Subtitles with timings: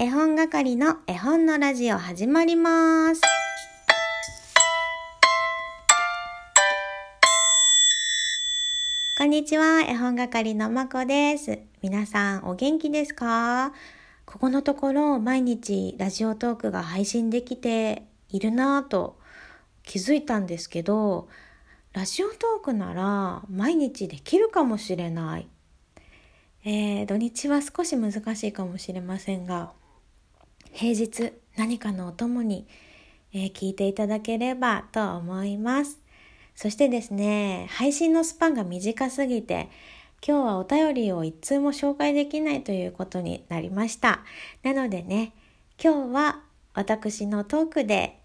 [0.00, 3.20] 絵本係の絵本のラジオ始まります。
[9.18, 11.58] こんにちは、絵本係のまこです。
[11.82, 13.72] 皆さんお元気ですか？
[14.24, 19.18] ここのところ毎日ラジオトークが配信できているなぁと
[19.82, 21.28] 気づいたんですけど、
[21.92, 25.48] ラジオトークなら毎日できるかもしれない。
[26.64, 29.72] えー、土日は少し難しいかもしれませんが、
[30.72, 32.66] 平日何かのお供に、
[33.32, 35.98] えー聞いていただければと思います。
[36.54, 39.68] そしてですね、配信のスパンが短すぎて、
[40.26, 44.24] 今日はお便りを一通も紹介できないということになりました。
[44.62, 45.32] なのでね、
[45.82, 46.40] 今日は
[46.74, 48.18] 私のトークで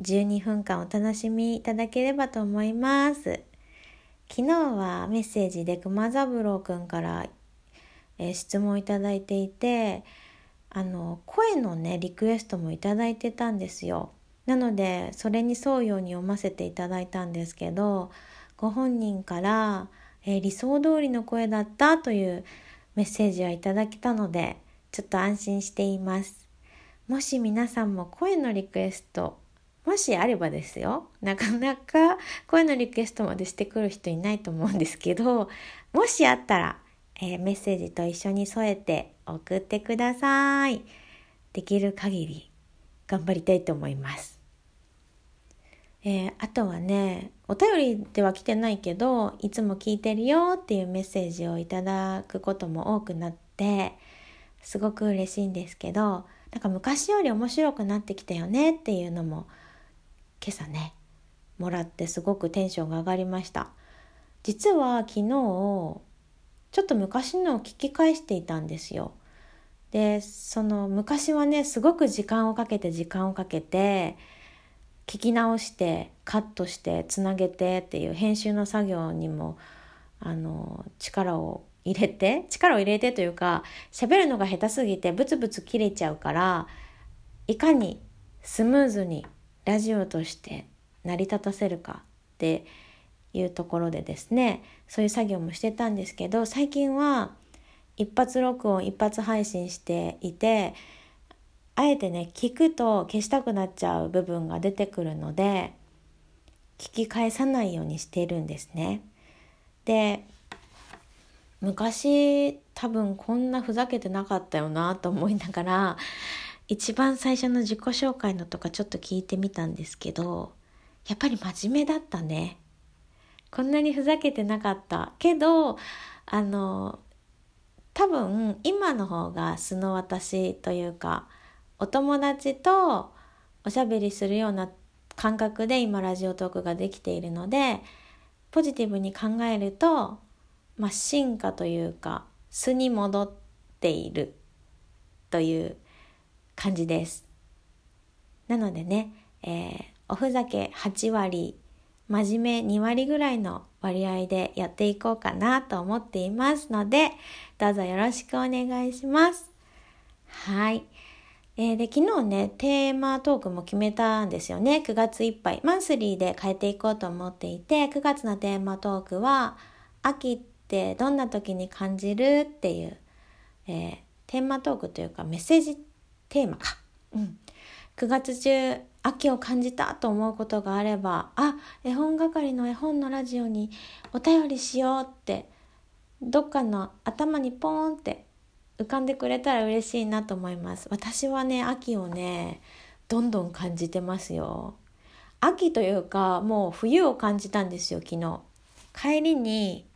[0.00, 3.40] 12分間お楽しみいただければと思います。
[4.30, 7.26] 昨日はメッセージで熊三郎くんから、
[8.18, 10.04] えー質問いただいていて、
[10.74, 14.12] あの声のねリクエストもいただいてたんですよ。
[14.46, 18.10] なのでそれに沿うように読ませていただいたんですけど
[18.56, 19.88] ご本人から、
[20.24, 22.44] えー理想通りの声だったという
[22.94, 24.56] メッセージをいただけたので
[24.90, 26.48] ちょっと安心しています。
[27.06, 29.38] もし皆さんも声のリクエスト
[29.84, 31.08] もしあればですよ。
[31.20, 35.48] なかなか声のリクエストまでしてくる人いないと思うんですけど
[35.92, 36.78] もしあったら
[37.20, 40.82] えーメッセージと一緒に添えて送ってください。
[41.52, 42.50] できる限り
[43.06, 44.40] 頑張りたいと思います。
[46.04, 53.92] えーあとはね、お便りでは来てないけど、いつも聞いてるよっていうメッセージをいただくことも多くなって、
[54.62, 59.46] すごく嬉しいんですけど、なんか昔より面白くなってきたよねっていうのも
[60.44, 60.94] 今朝ね、
[61.58, 63.70] もらってすごくテンションが上がりました。
[64.42, 66.00] 実は昨日、
[66.72, 69.12] ちょっと昔のを聞き返していたんですよ。
[69.90, 74.16] でその昔はねすごく時間をかけて時間をかけて
[75.06, 79.58] 聞き直してカットしてつなげてっていう編集の作業にも
[80.18, 86.66] あの力を入れて力を入れてというか喋るのが下手すぎてブツブツ切れちゃうから
[87.46, 88.00] いかに
[88.42, 89.26] スムーズに
[89.66, 90.66] ラジオとして
[91.04, 92.04] 成り立たせるかっ
[92.38, 92.64] て
[93.34, 97.32] いうところでですねそういう作業もしてたんですけど最近は
[97.96, 100.74] 一発録音一発配信していて
[101.74, 105.72] あえてね聞くと消したくなっちゃう部分が出てくるので
[106.78, 109.02] 聞き返さないようにしてるんですね。
[109.84, 110.24] で
[111.60, 115.96] 昔多分こんなふざけてなかったよなと思いながら
[116.66, 120.52] 一番最初の自己紹介のとかちょっと聞いてみたんですけど
[121.06, 122.56] やっぱり真面目だったね。
[123.52, 125.78] こんなにふざけてなかったけど
[126.26, 126.98] あの
[127.94, 131.28] 多分今の方が素の私というか
[131.78, 133.12] お友達と
[133.64, 134.70] おしゃべりするような
[135.14, 137.80] 感覚で今ラジオトークができているので
[138.50, 140.18] ポジティブに考えると、
[140.76, 143.32] まあ、進化というか素に戻っ
[143.80, 144.34] ている
[145.30, 145.76] という
[146.56, 147.24] 感じです。
[148.48, 151.58] なのでね、えーおふざけ8割
[152.12, 157.10] 真面目2割ぐらいの割合でやっていこうかなと思っていますので、
[157.56, 159.50] どうぞよろしくお願いします。
[160.26, 160.84] はい。
[161.56, 164.82] えーで、昨日ね、テーマトークも決めたんですよね。
[164.86, 165.60] 9月いっぱい。
[165.64, 169.56] マンスリーで変えていこうと思っていて、9月のテーマトークは、
[170.02, 172.98] 秋ってどんな時に感じるっていう、
[173.68, 173.96] えー
[174.26, 175.76] テーマトークというかメッセージ
[176.30, 176.78] テーマか。
[177.14, 177.38] うん。
[177.96, 183.70] 9月中秋を感じたと思うことがあればあ絵本係の絵本のラジオに
[184.12, 185.48] お便りしようって
[186.20, 188.24] どっかの頭にポーンって
[188.78, 190.88] 浮かんでくれたら嬉しいなと思います。
[190.90, 192.60] 私はね秋をね
[193.08, 194.74] どんどん感じてますよ。
[195.40, 198.40] 秋というかもう冬を感じたんですよ昨日。
[198.94, 199.86] 帰りに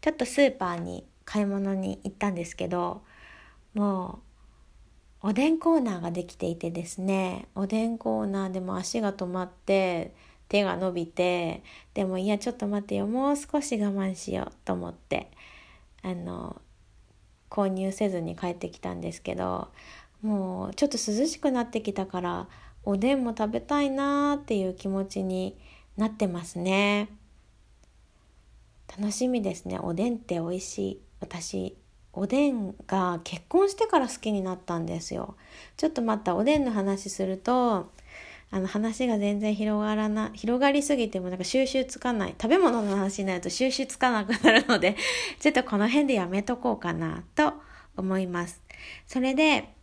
[0.00, 3.02] ちょっとスーパーに買い物に行ったんですけど
[3.74, 4.25] もう
[5.26, 10.14] おでんコーナーができていてですねおでんコーナーでも足が止まって
[10.48, 11.64] 手が伸びて
[11.94, 15.32] でもいやちょっと待ってよもう少し我慢しようと思って
[16.04, 16.62] あの
[17.50, 19.66] 購入せずに帰ってきたんですけど
[20.22, 22.46] もうちょっと涼しくなってきたから
[22.84, 25.58] おでんも食べたいなーっていう気持ちに
[25.96, 27.08] なってますね。
[28.96, 29.80] 楽しみですね。
[29.80, 31.00] おでんって美味しい。
[31.18, 31.76] 私
[32.16, 35.36] おでんが結婚してから好きになったんですよ。
[35.76, 37.90] ちょっとまたおでんの話すると
[38.50, 42.34] あの話が全然広がらな広がりすぎてもなんか収集つかない。
[42.40, 44.96] 食べ物の話になると収集つかなくなるので
[45.40, 47.54] ちょっとこの辺でやめとこうかなと
[47.96, 48.62] 思います。
[49.06, 49.74] それで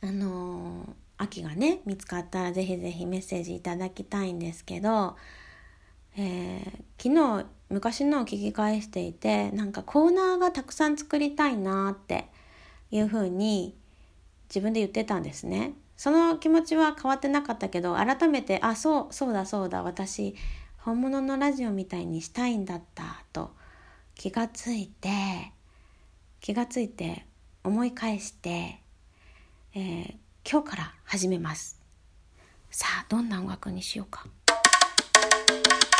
[0.00, 5.16] あの秋がね見つかったらぜひぜひメッセージいただきたいんですけど、
[6.16, 12.26] えー、昨日昔のを聞き返していてなんかコーナーがたくさん作りたいなって
[12.90, 13.74] いうふうに
[14.48, 15.72] 自分で言ってたんですね。
[15.96, 20.34] その気持ちは変わってなかったけど改めてあそうそうだそうだ私
[20.78, 23.52] 本物のラジオみたいにしたいんだったと
[24.16, 25.52] 気がついて
[26.40, 27.24] 気がついて
[27.64, 28.80] 思い返して、
[29.74, 30.14] えー、
[30.50, 31.80] 今日から始めます。
[32.70, 34.26] さあどんな音楽にしようか。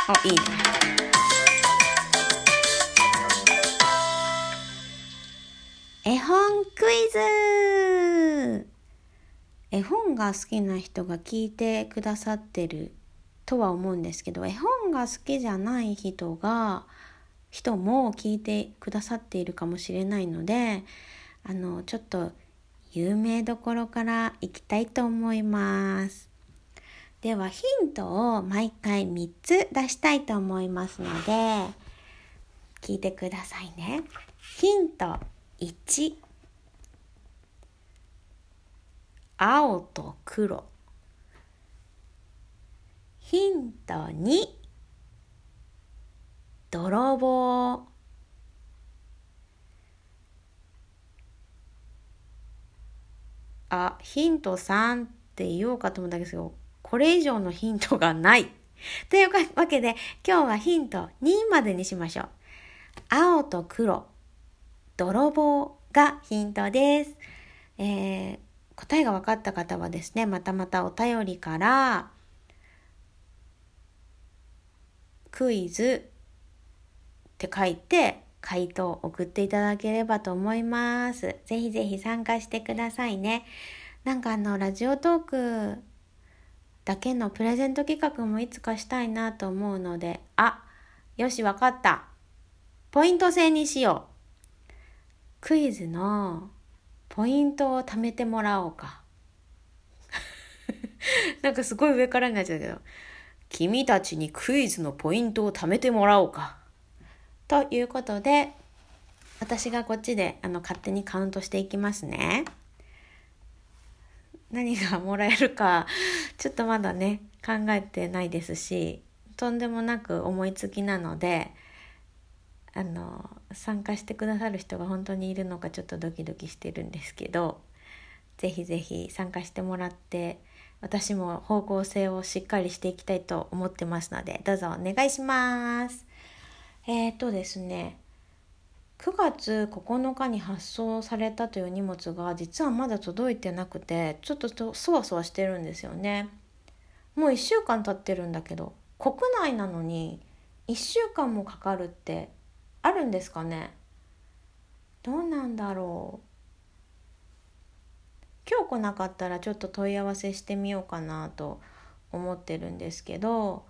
[0.08, 0.38] あいいね。
[6.04, 8.66] 絵本クイズ。
[9.70, 12.90] 絵本が好きな人が聞いてくださってる
[13.46, 16.86] とは思うんですけど絵本が好きじゃない人が
[17.50, 20.82] 人も聞いてくださっているかもしれないので
[21.44, 22.32] あのちょっと
[22.90, 26.28] 有名どころからいきたいと思います。
[27.20, 31.72] ではヒントを毎回3つ出したいと思いますので
[32.80, 34.02] 聞いてくださいね。
[34.58, 35.20] ヒント。
[35.62, 36.14] 1
[39.36, 40.64] 青と黒。
[43.20, 44.48] ヒント2
[46.72, 47.86] 泥棒。
[53.70, 55.06] あヒント3っ
[55.36, 58.50] て言おうかと思ったんですけどこれ以上のヒントがない。
[59.08, 59.94] というわけで
[60.26, 62.28] 今日はヒント2までにしましょう。
[63.08, 64.11] 青と黒。
[65.02, 67.16] 泥棒がヒントです、
[67.78, 68.38] えー、
[68.76, 72.10] 答えが分かった方はですねまたまたお便りから
[75.32, 76.08] クイズ
[77.28, 81.36] って書いて回答を送っていただければと思います。
[81.46, 83.44] ぜひぜひ参加してくださいね。
[84.04, 85.82] なんかあの、ラジオトーク
[86.84, 90.64] だけのプレゼント企画もいつかしたいなと思うので、あ、
[91.16, 92.04] よし、わかった。
[92.90, 94.11] ポイント制にしよう。
[95.42, 96.50] クイズの
[97.08, 99.02] ポイントを貯めてもらおうか。
[101.42, 102.80] なんかすごい上からになっちゃうけど。
[103.48, 106.58] 君たちにクイズのポイントを貯めてもらおうか。
[107.48, 108.52] ということで、
[109.40, 112.44] 私がこっちであの勝手にカウントしていきますね。
[114.52, 115.88] 何がもらえるか、
[116.38, 119.02] ちょっとまだね、考えてないですし、
[119.36, 121.50] とんでもなく思いつきなので、
[122.74, 127.60] あの、参加してくださる人が本当にいるのかちょっとドキドキしてるんですけど、
[128.38, 130.38] ぜひぜひ参加してもらって、
[130.80, 136.06] 私も方向性をしっかりしていきたいと思ってますので、どうぞお願いします。
[136.86, 137.98] えっ、ー、とですね、
[138.98, 146.28] 9月9日に発送されたという荷物が実はまだ届いてなくて、ちょっとそわそわしてるんですよね。
[147.14, 150.20] もう1週間経ってるんだけど、国内なのに
[150.68, 152.28] 1週間もかかるって
[152.82, 153.72] あるんですかね？
[155.02, 156.26] どうなんだろう
[158.48, 161.60] 今日来なかったらちょっと問い合わせしてみようかなと
[162.12, 163.64] 思ってるんですけど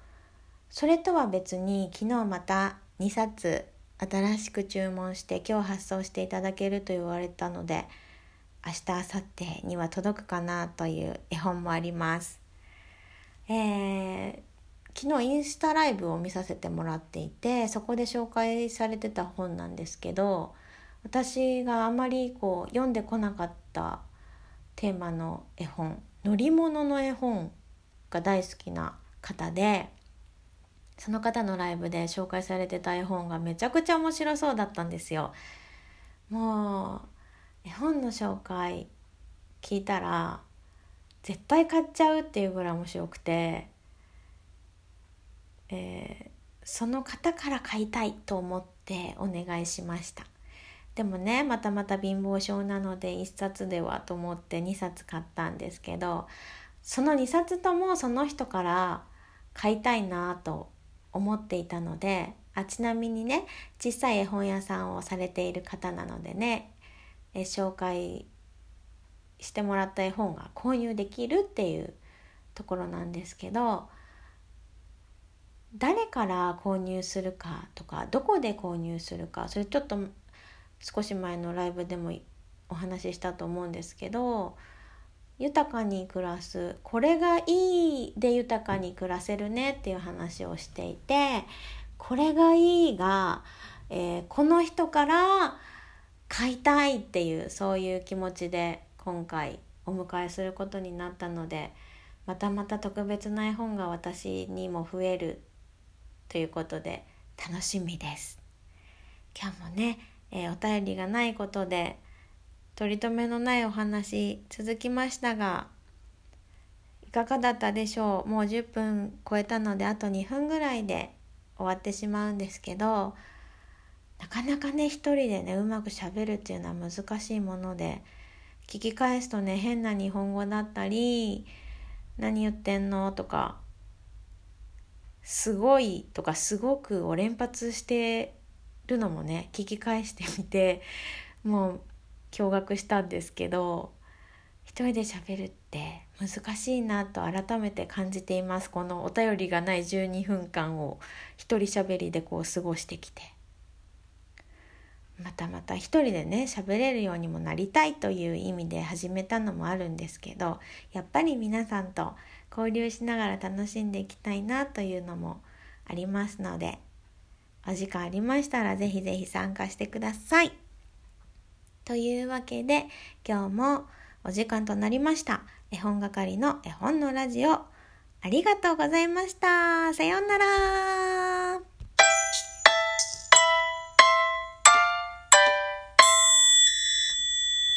[0.71, 3.67] それとは別に昨日また2冊
[3.99, 7.87] 新しく注文して今日発送していただけると言われたので
[8.67, 9.25] 明日明後
[9.61, 12.41] 日には届くかなという絵本もあります。
[13.49, 14.39] えー、
[14.95, 20.55] 昨日インスタライブを見させてもらっていてそこで紹介されてた本なんですけど
[21.05, 24.01] 私があまりこう読んでこなかった
[24.77, 27.51] テーマの絵本乗り物の絵本
[28.11, 29.89] が大好きな方で
[30.99, 35.33] その方のライブで紹介されてた絵本がめちゃくちゃ面白そうだったんですよ。
[36.31, 37.03] も
[37.65, 38.87] う絵本の紹介
[39.63, 40.43] 聞いたら
[41.25, 43.69] 絶対買っちゃうっていうぐらい面白くて、
[45.73, 46.31] えー、
[46.63, 50.25] その方から買いたいと思ってお願いしました。
[50.95, 56.27] でもねまたまた貧乏症なので1冊ではと思って2冊買ったんですけど
[56.83, 59.03] その2冊ともその人から
[59.55, 60.69] 買いたいなと
[61.13, 63.47] 思っていたのであちなみにね
[63.81, 66.75] 小さい絵本屋さんをされている方なのでね
[67.33, 68.27] え紹介
[69.41, 71.95] してもらった絵本が購入できるっていう
[72.55, 73.89] ところなんですけど
[75.75, 79.99] 誰から購入するかとかどこで購入するかそれちょっと
[80.81, 82.13] 少し前のライブでも
[82.69, 84.57] お話ししたと思うんですけど
[85.39, 91.45] 豊かに暮らすこれがいいで豊かに暮らせるねっていう話をしていて
[91.97, 93.43] これがいいが、
[93.89, 95.57] えー、この人から
[96.29, 101.73] 買いたいっていうそういう気持ちで今回お迎えすることになったので
[102.27, 105.41] またまた特別な絵本が私にも増える
[106.33, 107.05] ということで
[107.37, 108.41] 楽しみです。
[109.39, 109.99] 今日もね、
[110.31, 111.99] えー、お便りがないことで
[112.75, 115.67] 取り留めのないお話続きましたが
[117.07, 118.31] いかがだったでしょう？
[118.31, 121.15] もう10分超えたのであと2分ぐらいで
[121.59, 123.15] 終わってしまうんですけど
[124.19, 128.01] なかなかね一人でねうまくしゃべるっていうのは難しいもので
[128.69, 131.45] 聞き返すとね変な日本語だったり
[132.17, 133.13] 何言ってんの？
[133.13, 133.61] とか
[135.23, 138.35] すごいとかすごくを連発して
[138.87, 140.83] るのもね聞き返してみて
[141.45, 141.81] もう
[142.33, 143.93] 驚愕したんですけど
[144.65, 148.71] 一人で喋るって難しいなと改めて感じています。
[148.71, 151.01] このお便りがない12分間を
[151.37, 153.23] 一人喋りでこう過ごしてきて。
[155.23, 160.59] またまた一人でね喋れるようにもなりたいという意味で始めたのもあるんですけど
[160.93, 162.15] やっぱり皆さんと
[162.55, 165.41] 交流しながら楽しんでいきたいなというのも
[165.87, 166.79] ありますので
[167.67, 170.53] お時間ありましたらぜひぜひ参加してください。
[171.85, 172.87] というわけで
[173.27, 173.87] 今日も
[174.25, 175.43] お時間となりました。
[175.71, 179.93] 絵本係の絵本のラジオありがとうございました。
[179.95, 181.22] さようなら。